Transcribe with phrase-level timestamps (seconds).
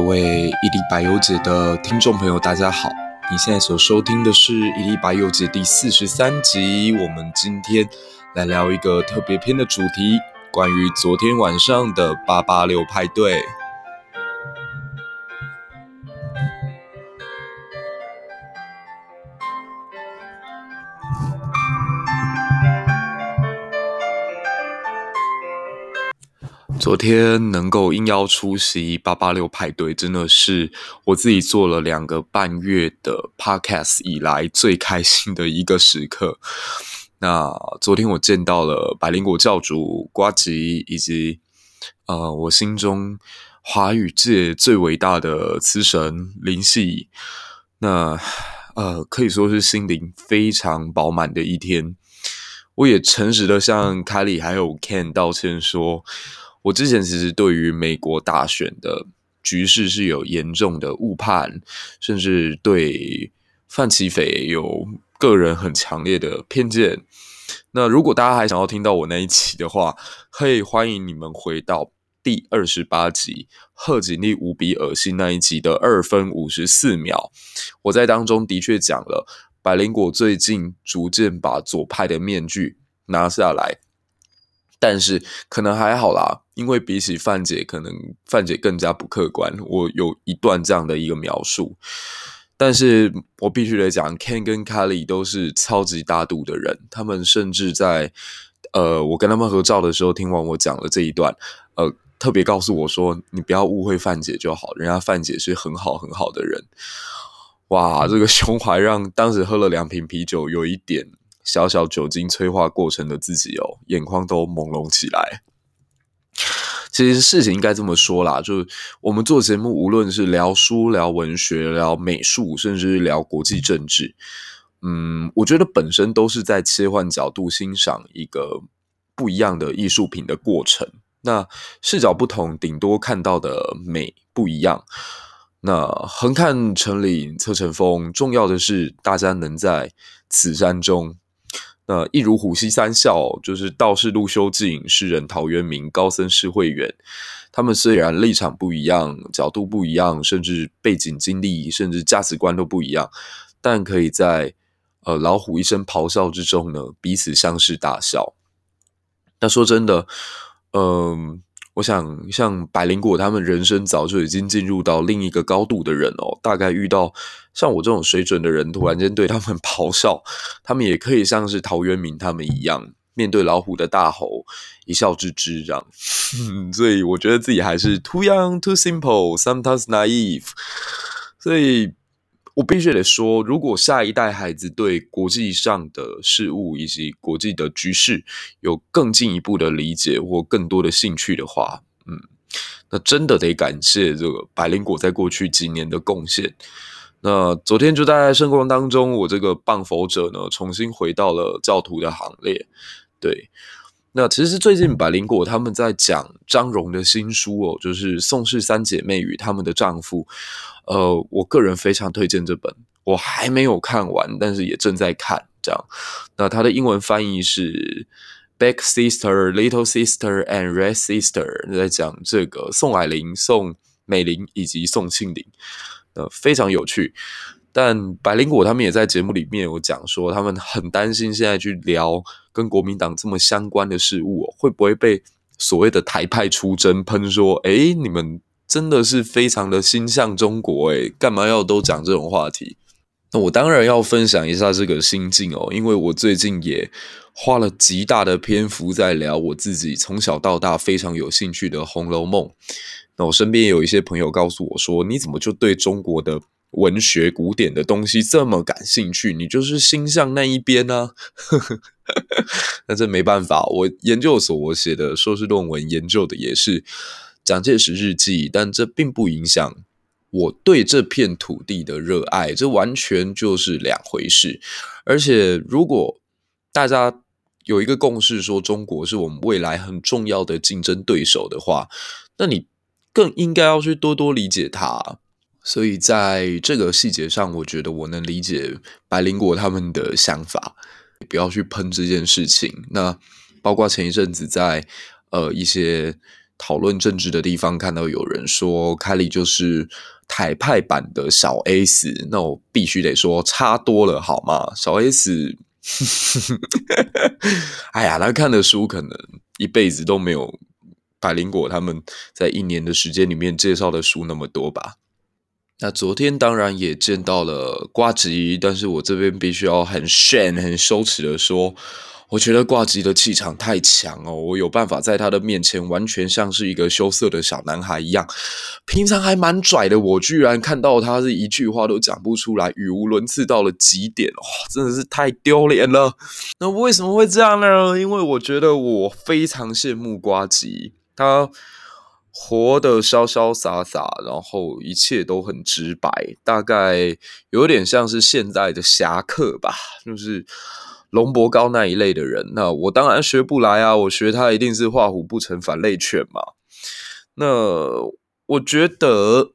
[0.00, 2.88] 各位一粒百忧解的听众朋友，大家好！
[3.30, 6.90] 你现在所收听的是一粒百忧解第四十三集。
[6.92, 7.86] 我们今天
[8.34, 10.18] 来聊一个特别篇的主题，
[10.50, 13.42] 关于昨天晚上的八八六派对。
[26.80, 30.72] 昨天能够应邀出席八八六派对，真的是
[31.04, 36.38] 我自己做了两个半月的 podcast 以来最开心的一个时刻。
[37.20, 41.40] 那昨天我见到了百灵果教主瓜吉，以及
[42.06, 43.18] 呃我心中
[43.60, 47.08] 华语界最伟大的词神林夕，
[47.80, 48.18] 那
[48.74, 51.94] 呃可以说是心灵非常饱满的一天。
[52.76, 56.02] 我也诚实的向凯里还有 Ken 道歉说。
[56.62, 59.06] 我之前其实对于美国大选的
[59.42, 61.60] 局势是有严重的误判，
[62.00, 63.32] 甚至对
[63.66, 64.86] 范琪斐有
[65.18, 67.04] 个人很强烈的偏见。
[67.72, 69.96] 那如果大家还想要听到我那一期的话，
[70.30, 77.32] 可以欢迎你们回到第二十八集贺锦丽无比恶心那一集的二分五十四秒。
[77.82, 79.26] 我在当中的确讲了
[79.62, 83.78] 百灵果最近逐渐把左派的面具拿下来。
[84.80, 87.92] 但是可能还好啦，因为比起范姐，可能
[88.24, 89.54] 范姐更加不客观。
[89.66, 91.76] 我有一段这样的一个描述，
[92.56, 96.78] 但是我必须得讲，Ken 跟 Kelly 都是超级大度的人。
[96.90, 98.10] 他们甚至在
[98.72, 101.36] 呃，我跟他们合照的时候，听完我讲了这一段，
[101.74, 106.64] 呃，特别告诉我说：“你不要误会范姐就好，人家范姐是很好很好的人。”
[107.68, 111.10] 哇，这个胸怀让当时喝了两瓶啤酒，有一点。
[111.44, 115.42] 小小酒精催化过程的自己哦，眼眶都朦胧起来。
[116.92, 118.66] 其实事情应该这么说啦，就是
[119.00, 124.16] 我们做节目，无论是聊书、聊文学、聊美术，甚至是聊国际政治，
[124.82, 128.60] 嗯，我觉得本身都是在切换角度欣赏一个
[129.14, 130.88] 不一样的艺术品的过程。
[131.22, 131.46] 那
[131.80, 134.84] 视角不同，顶多看到的美不一样。
[135.60, 139.92] 那横看成岭侧成峰，重要的是大家能在
[140.28, 141.16] 此山中。
[141.92, 146.94] 那一如虎溪三笑，就是道士陆修静、诗人陶渊明、高僧施慧远。
[147.50, 153.10] 他们虽然立场不一样，角度不一样，甚至背景经历，甚至价值观都不一样，
[153.60, 154.54] 但可以在
[155.02, 158.34] 呃老虎一声咆哮之中呢，彼此相视大笑。
[159.40, 160.06] 那说真的，
[160.72, 161.42] 嗯、
[161.74, 167.12] 我想，像百灵果他们人生早就已经进入到另一个高度的人哦，大概遇到
[167.54, 170.22] 像我这种水准的人，突然间对他们 咆哮，
[170.62, 174.44] 他们也可以像是陶渊明他们一样，面对老虎的大吼，
[174.84, 175.86] 一笑置之这样。
[176.74, 180.48] 所以我觉得自己还是 too young, too simple, sometimes naive。
[181.38, 181.92] 所以。
[182.54, 188.24] 我必须得说，如果下一代孩子对国际上的事物以及国际的局势
[188.60, 192.20] 有更进一步的理解或更多的兴趣的话，嗯，
[192.90, 196.54] 那真的得感谢这个百灵果在过去几年的贡献。
[197.22, 202.66] 那昨天就在圣光当中，我这个谤佛者呢，重新回到了教徒的行列。
[203.20, 203.50] 对，
[204.12, 210.26] 那其实最近百灵果他们在讲张荣的新书哦，就是宋氏三姐妹与他们的丈夫。
[210.86, 215.46] 呃，我个人非常推荐这本，我还没有看完，但是也正在看。
[215.62, 215.84] 这样，
[216.38, 217.70] 那它的英文翻译是
[218.56, 225.46] 《Big Sister, Little Sister and Red Sister》，在讲这个宋霭龄、宋美龄以及宋庆龄，
[226.14, 227.14] 呃，非常有趣。
[227.72, 232.22] 但百灵果他们也在节目里面有讲说，他们很担心现在去聊
[232.52, 235.22] 跟国民党这么相关的事物，哦，会不会被
[235.58, 238.40] 所谓的台派出征喷说，诶，你们。
[238.70, 242.76] 真的是非常的心向中国诶，干嘛要都讲这种话题？
[243.32, 246.88] 那我当然要分享一下这个心境哦，因为我最近也
[247.32, 252.44] 花了极大的篇幅在聊我自己从小到大非常有兴趣的《红楼梦》。
[253.16, 256.40] 那我身边有一些朋友告诉我说：“你怎么就对中国的
[256.72, 259.32] 文学古典的东西这么感兴趣？
[259.32, 261.10] 你就是心向那一边呢？”
[262.88, 266.84] 那这没办法，我研究所我写的硕士论文研究的也是。
[267.42, 269.74] 蒋介石日记，但这并不影响
[270.30, 274.60] 我对这片土地的热爱，这完全就是两回事。
[275.04, 276.20] 而且，如果
[276.70, 277.22] 大家
[277.64, 281.88] 有一个共识，说中国是我们未来很重要的竞争对手的话，
[282.36, 282.66] 那你
[283.12, 285.18] 更应该要去多多理解它。
[285.70, 288.78] 所以，在这个细节上，我觉得我能理解
[289.08, 290.74] 百灵果他们的想法，
[291.28, 292.84] 不要去喷这件事情。
[292.90, 293.16] 那
[293.62, 294.84] 包括前一阵子在
[295.30, 296.16] 呃一些。
[296.62, 299.88] 讨论政治的地方看到有人说凯莉就是
[300.28, 304.70] 台派版的小 S，那我必须得说差多了好吗？
[304.76, 305.56] 小 S，
[307.94, 309.10] 哎呀，他看的书可能
[309.56, 310.60] 一辈子都没有
[311.18, 312.02] 百灵果他们
[312.34, 314.96] 在一年的时间里面介绍的书那么多吧。
[315.80, 321.74] 那昨天当然也见到了瓜吉，但是我这边必须要很炫很羞耻的说。
[322.28, 328.24] 我觉得瓜吉的气场太强哦，我有办法在他的面前完全像是一个羞涩的小男孩一样。
[328.86, 336.14] 平常还蛮拽的，我居然看到他是一句话都讲不出来，语无伦次到了极点，哇，真的是太丢脸了。
[336.60, 337.98] 那为什么会这样呢？
[337.98, 341.50] 因为我觉得我非常羡慕瓜吉，他
[342.42, 346.10] 活得潇潇洒洒，然后一切都很直白，
[346.42, 347.16] 大概
[347.50, 349.74] 有点像是现在的侠客吧，
[350.06, 350.46] 就是。
[351.10, 353.96] 龙伯高那一类的人，那我当然学不来啊！
[353.96, 356.40] 我学他一定是画虎不成反类犬嘛。
[357.34, 357.44] 那
[358.46, 359.50] 我觉得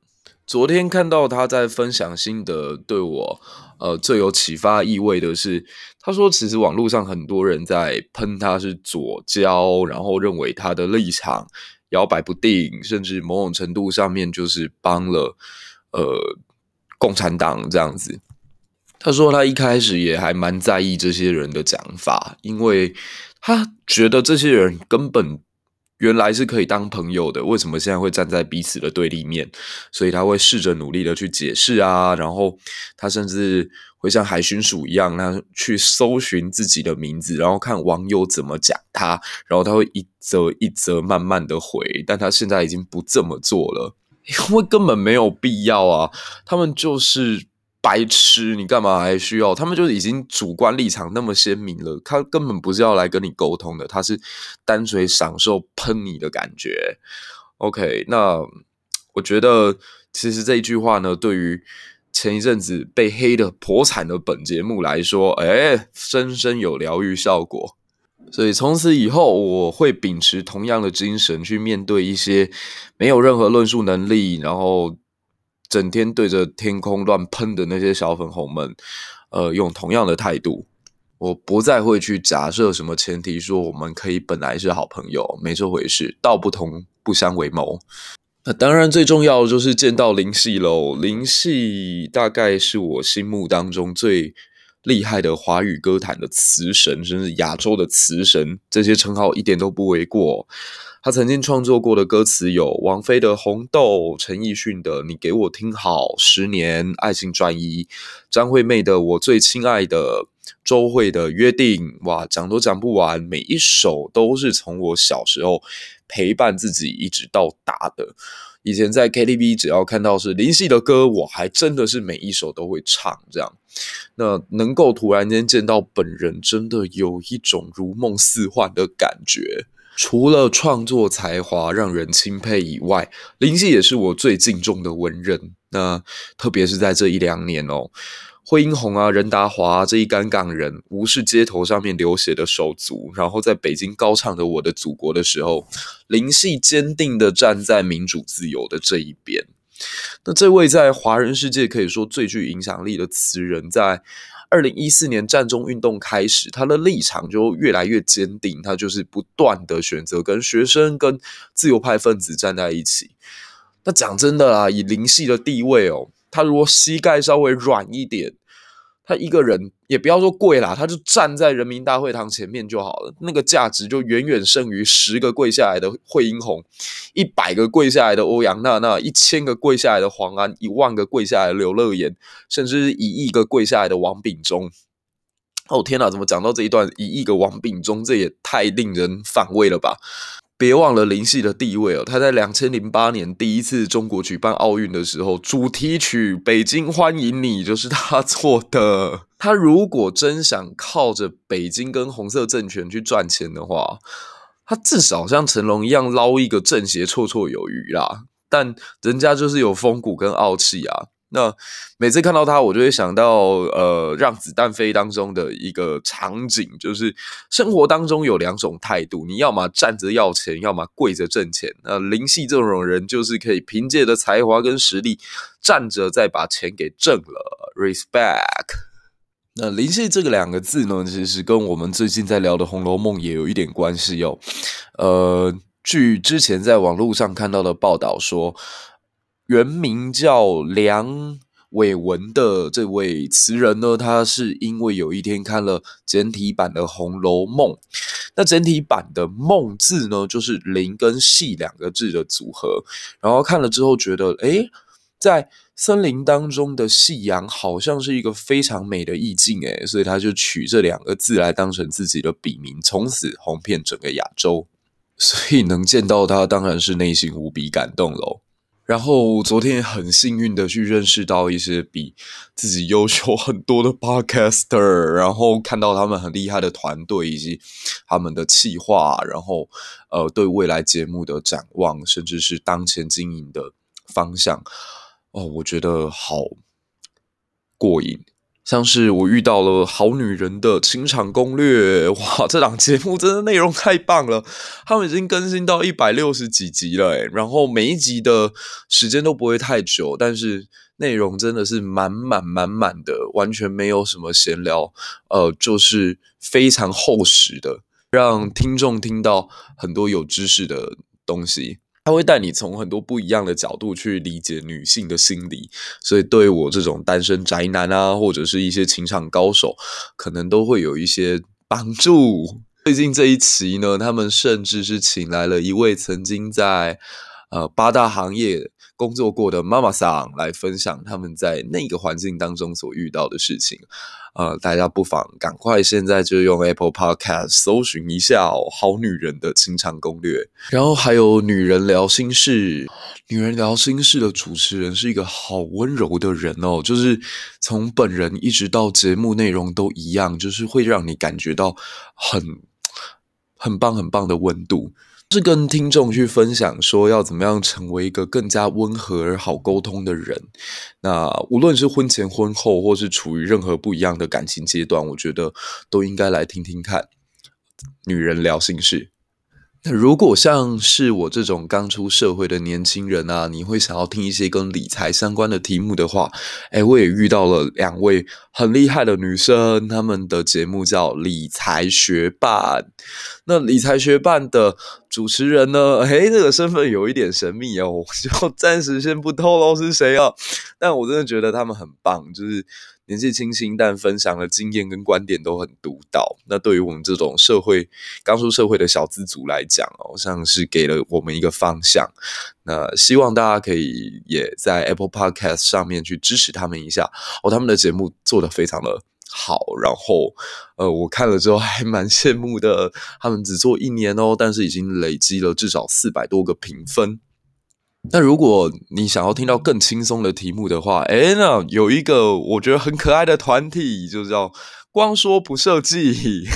[0.46, 3.40] 昨天看到他在分享心得，对我
[3.80, 5.66] 呃最有启发意味的是，
[6.02, 11.48] 他说其实网络上很多人在喷他是左交，然后认为他的立场
[11.90, 15.36] 摇摆不定，甚至某种程度上面就是帮了
[15.92, 16.38] 呃
[16.98, 18.20] 共产党这样子。
[19.00, 22.96] 他说他一开始也还蛮在意这些人的讲法，因为
[23.40, 25.40] 他觉得这些人根本
[26.00, 29.50] 原来是可以当朋友的，为什么现在会站在彼此的对立面？
[29.92, 32.58] 所以他会试着努力的去解释啊，然后
[32.98, 43.96] 他甚至会像海巡署一样，那去搜寻自己的名字，然后看网友怎么讲他，然后他会一则一则慢慢的回，但他现在已经不这么做了，
[44.50, 46.12] 因为根本没有必要啊，
[46.46, 47.48] 他们就是。
[47.86, 49.54] 白痴，你干嘛还需要？
[49.54, 54.20] 他们就已经主观立场那么鲜明了，他根本不是要来跟你沟通的，他是
[54.66, 56.98] 单纯享受喷你的感觉。
[57.60, 58.40] OK，那
[59.14, 59.78] 我觉得
[60.12, 61.62] 其实这一句话呢，对于
[62.12, 67.78] 前一阵子被黑的颇惨的本节目来说，哎，深深有疗愈效果。
[68.32, 72.50] 所以从此以后，我会秉持同样的精神去面对一些
[72.98, 74.98] 没有任何论述能力，然后。
[75.68, 78.76] 整天对着天空乱喷的那些小粉红们，
[79.30, 80.66] 呃，用同样的态度，
[81.18, 87.80] 我不再会去假设什么前提，说我们可以本来是好朋友，没这回事，道不同不相为谋。
[88.46, 94.36] 那当然最重要的就是见到林夕喽，林夕大概是我心目当中最
[94.84, 100.48] 厉害的华语歌坛的词神，甚至亚洲的词神，这些称号一点都不为过。
[101.06, 107.88] 他曾经创作过的歌词有王菲的《红豆》、陈奕迅的《你给我听好》、十年爱情转移、
[108.32, 110.26] 张惠妹的《我最亲爱的》、
[110.64, 111.90] 周蕙的《约定》。
[112.08, 115.62] 哇，讲都讲不完，每一首都是从我小时候
[116.08, 118.16] 陪伴自己一直到大的。
[118.64, 123.16] 以前在 KTV 只要看到是林夕的歌，我还真的是每一首都会唱。
[123.30, 123.54] 这样，
[124.16, 129.68] 那能够突然间见到本人，真的有一种如梦似幻的感觉。
[129.96, 135.54] 除了创作才华让人钦佩以外，林夕也是我最敬重的文人。
[135.72, 136.04] 那
[136.38, 137.90] 特别是在这一两年哦，
[138.46, 145.68] 惠英红啊、任达华啊，这一干港人无视街头上面流血的手足，然后在北京高唱着《我的祖国》的时候，
[146.08, 149.46] 林夕坚定地站在民主自由的这一边。
[150.24, 154.02] 那这位在华人世界可以说最具影响力的词人，在
[154.50, 161.20] 二零一四年战中运动开始，他的立场就越来越坚定，他就是不断的选择跟学生、跟
[161.54, 163.12] 自由派分子站在一起。
[163.84, 168.34] 那讲真的啊，以林系的地位哦，他如果膝盖稍微软一点。
[169.06, 176.64] 他一个人也不要说跪啦，他就站在人民大会堂前面就好了，那个价值就远远胜于十个跪下来的惠英红，
[177.14, 182.16] 一百个跪下来的欧阳娜娜，一千个跪下来的黄安，一万个跪下来的刘乐言，
[182.50, 184.72] 甚至是一亿个跪下来的王炳忠。
[185.70, 189.98] 哦天哪，怎么讲到这一段一亿个王炳忠，这也太令人反胃了吧？
[190.58, 199.28] 别忘了林夕的地位哦，他在两千零八年第一次中国举办奥运的时候，主题曲《北京欢迎你》就是他做的。
[199.38, 204.00] 他如果真想靠着北京跟红色政权去赚钱的话，
[204.66, 208.24] 他至少像成龙一样捞一个政协绰绰有余啦。
[208.50, 211.08] 但人家就是有风骨跟傲气啊。
[211.36, 211.54] 那
[211.98, 213.40] 每次看到他，我就会想到，
[213.76, 217.14] 呃，让子弹飞当中的一个场景，就是
[217.52, 221.70] 生活当中有两种态度，你要么站着要钱，要么跪着挣钱。
[221.84, 225.20] 那林夕这种人，就是可以凭借着才华跟实力，
[225.62, 227.74] 站着再把钱给挣了。
[227.76, 228.74] Respect。
[229.56, 234.40] 那林夕这个两个字呢，其实跟我们最近在聊的《红楼梦》也有一点关系哟。
[234.98, 235.54] 呃。
[235.88, 238.56] 据之前在网络上看到的报道说，
[239.48, 247.72] 原名叫梁伟文的这位词人呢，他是因为有一天看了简体版的《红楼梦》，
[248.36, 252.84] 那简体版的“梦”字呢，就是“林”跟“戏”两个字的组合，
[253.20, 254.70] 然后看了之后觉得，诶，
[255.20, 264.68] 在森林当中的夕阳好像是一个非常美的意境，诶，所以他就取这两个字来当成自己的笔名，从此红遍整个亚洲。
[265.18, 268.42] 所以能见到他，当然是内心无比感动喽。
[268.86, 272.14] 然后昨天很幸运的去认识到一些比
[272.54, 277.60] 自己优秀 很多的 podcaster，然后看到他们很厉害的团队以及
[278.08, 279.68] 他们的企划，然后
[280.12, 283.74] 呃对未来节目的展望，甚至是当前经营的
[284.14, 284.64] 方向，
[285.32, 286.44] 哦，我觉得好
[287.78, 288.24] 过瘾。
[288.66, 294.44] 像是我遇到了好女人的情场攻略， 哇，这档节目真的内容太棒了！
[294.88, 298.52] 他们已经更新到一百六十几集了，然后每一集的
[298.90, 300.68] 时间都不会太久，但是
[300.98, 304.92] 内容真的是满满满满的，完全没有什么闲聊，
[305.30, 311.78] 呃，就是非常厚实的，让听众听到很多有知识的东西。
[312.06, 315.72] 他会带你从很多不一样的角度去理解女性的心理，
[316.02, 319.76] 所以对我这种单身宅男啊，或者是一些情场高手，
[320.16, 322.62] 可能都会有一些帮助。
[322.84, 327.00] 最近这一期呢，他们甚至是请来了一位曾经在
[327.50, 333.80] 呃八大行业工作过的妈妈桑来分享他们在那个环境当中所遇到的事情。
[334.36, 342.86] 呃，大家不妨赶快现在就用 Apple Podcast 搜寻一下哦，《好女人的情场攻略》，然后还有《女人聊心事》。
[343.30, 347.18] 《女人聊心事》的主持人是一个好温柔的人哦，就是
[347.62, 351.74] 从本人一直到节目内容都一样，就是会让你感觉到
[352.14, 352.44] 很
[353.58, 354.92] 很棒很棒的温度。
[355.32, 360.42] 是跟听众去分享说要怎么样成为一个更加温和而好沟通的人。
[361.02, 365.54] 那无论是婚前婚后，或是处于任何不一样的感情阶段，我觉得
[365.90, 367.10] 都应该来听听看。
[368.06, 369.12] 女人聊心事。
[369.88, 376.32] 那如果像是我这种刚出社会的年轻人啊，你会想要听一些跟理财相关的题目的话，
[376.72, 382.88] 诶，我也遇到了两位很厉害的女生，她们的节目叫理财学伴。
[383.46, 384.76] 那理财学伴的
[385.08, 390.34] 主持人呢，诶，这个身份有一点神秘哦，我就暂时先不透露是谁哦。
[390.80, 392.66] 但我真的觉得他们很棒，就是。
[393.08, 396.38] 年纪轻轻，但分享的经验跟观点都很独到。
[396.48, 397.88] 那对于我们这种社会
[398.24, 402.12] 刚出社会的小资族来讲哦，像是给了我们一个方向。
[402.64, 407.12] 那希望大家可以也在 Apple Podcast 上面去支持他们一下
[407.44, 407.52] 哦。
[407.52, 410.34] 他们的节目做得非常的好，然后
[410.78, 412.92] 呃，我看了之后还蛮羡慕的。
[413.20, 417.20] 他们只做一年哦，但是已经累积了至少四百多个评分。
[418.12, 424.52] 那如果你想要听到更轻松的题目的话，诶，那有一个我觉得很可爱的团体，就叫
[424.92, 426.48] 光说不设计。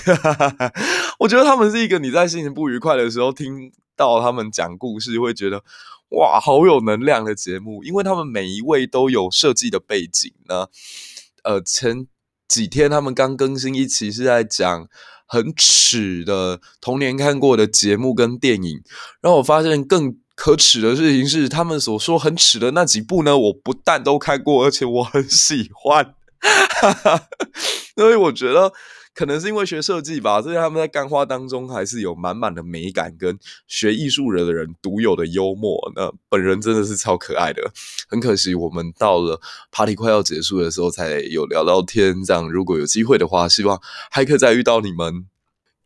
[1.19, 5.63] 我觉得他们是一个你在心情不愉快的时候听到他们讲故事，会觉得
[6.09, 7.83] 哇，好有能量的节目。
[7.83, 10.67] 因为他们每一位都有设计的背景呢。
[11.43, 12.07] 呃，前
[12.47, 14.87] 几天他们刚更新一期，是在讲
[15.25, 18.81] 很耻的童年看过的节目跟电影，
[19.21, 20.15] 然后我发现更。
[20.41, 26.15] 可耻的事情是，他们所说很耻的那几部呢，我不但都看过，而且我很喜欢。
[27.98, 28.72] 所以我觉得，
[29.13, 35.77] 可能是因为学设计吧，所以他们在干花当中还是有满满的美感跟学艺术人的人独有的幽默。
[35.93, 37.69] 那本人真的是超可爱的。
[38.08, 39.41] 很可惜，我们到了
[39.72, 42.24] party 快要结束的时候才有聊聊天。
[42.24, 43.77] 这样，如果有机会的话，希望
[44.10, 45.25] 还可以再遇到你们。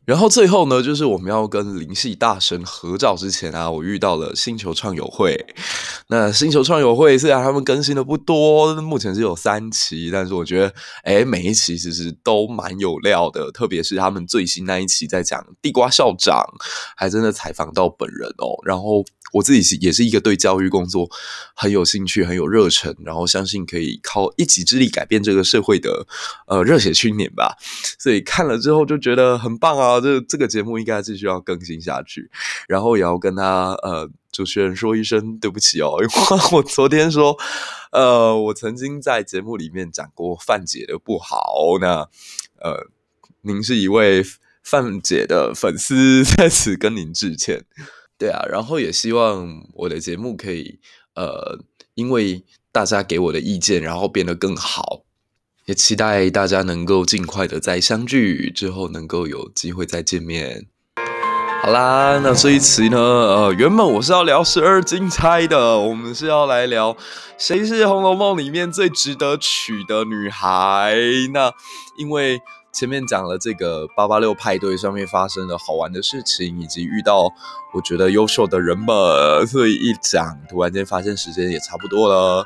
[0.06, 5.46] 然后最后呢，就是我们要跟灵系大神合照之前啊，我遇到了星球创友会。
[6.08, 10.74] 那星球创友会虽然他们更新的不多，目前是有三期，但是我觉得，
[11.06, 13.50] 诶，每一期其实都蛮有料的。
[13.52, 16.46] 特别是他们最新那一期在讲地瓜校长，
[16.98, 18.60] 还真的采访到本人哦。
[18.66, 19.06] 然后。
[19.34, 21.10] 我自己是也是一个对教育工作
[21.54, 26.08] 很有兴趣、很有热忱，然后相信可以靠一己之力改变这个社会的
[26.48, 27.58] 呃热血青年吧。
[28.00, 30.00] 所以看了之后就觉得很棒啊！
[30.00, 32.30] 这这个节目应该继续要更新下去，
[32.68, 37.36] 然后也要跟他呃主持人说一声对不起哦，因为我昨天说
[37.92, 42.08] 呃我曾经在节目里面讲过范姐的不好，那
[42.62, 42.88] 呃
[43.42, 44.24] 您是一位
[44.64, 47.66] 范姐的粉丝，在此跟您致歉。
[48.18, 50.80] 对啊，然后也希望我的节目可以，
[51.16, 51.60] 呃，
[51.96, 55.04] 因为大家给我的意见，然后变得更好。
[55.66, 60.68] 也期待大家能够尽快的再相聚，之后能够有机会再见面。
[61.62, 66.98] 好啦，那这一期呢，呃，原本我是要聊十二金钗的，我们是要来聊
[67.38, 70.98] 谁是《红楼梦》里面最值得娶的女孩。
[71.32, 71.54] 那
[71.98, 72.42] 因为
[72.74, 77.32] 前面讲了这个八八六派对上面发生的好玩的事情，以及遇到
[77.72, 82.46] 我觉得优秀的人们，所以一讲，突然间发现时间也差不多了。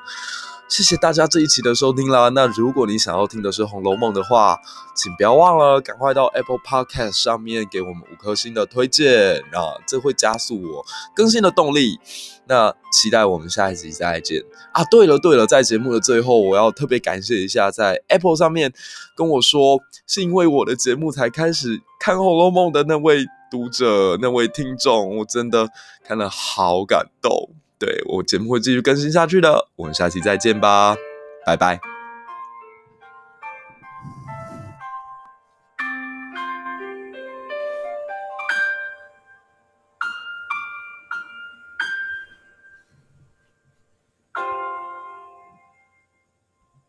[0.69, 2.27] 谢谢大家这一期的收听啦！
[2.27, 4.60] 那如果你想要听的是《红楼梦》的话，
[4.93, 12.01] 请不要忘了赶快到 Apple Podcast 上面给我们五颗星的推荐啊，这会加速我更新的动力。
[12.48, 14.84] 那期待我们下一集再见啊！
[14.89, 18.74] 对了对了，在节目的最后，我要特别感谢一下在 Apple 上面
[19.16, 25.68] 跟我说是因为我的节目才开始看《红楼梦》的那位读者、那位听众，我真的
[26.04, 27.50] 看了好感动。
[27.80, 30.96] 对，我节目会继续更新下去的，我们下期再见吧，
[31.46, 31.97] 拜拜。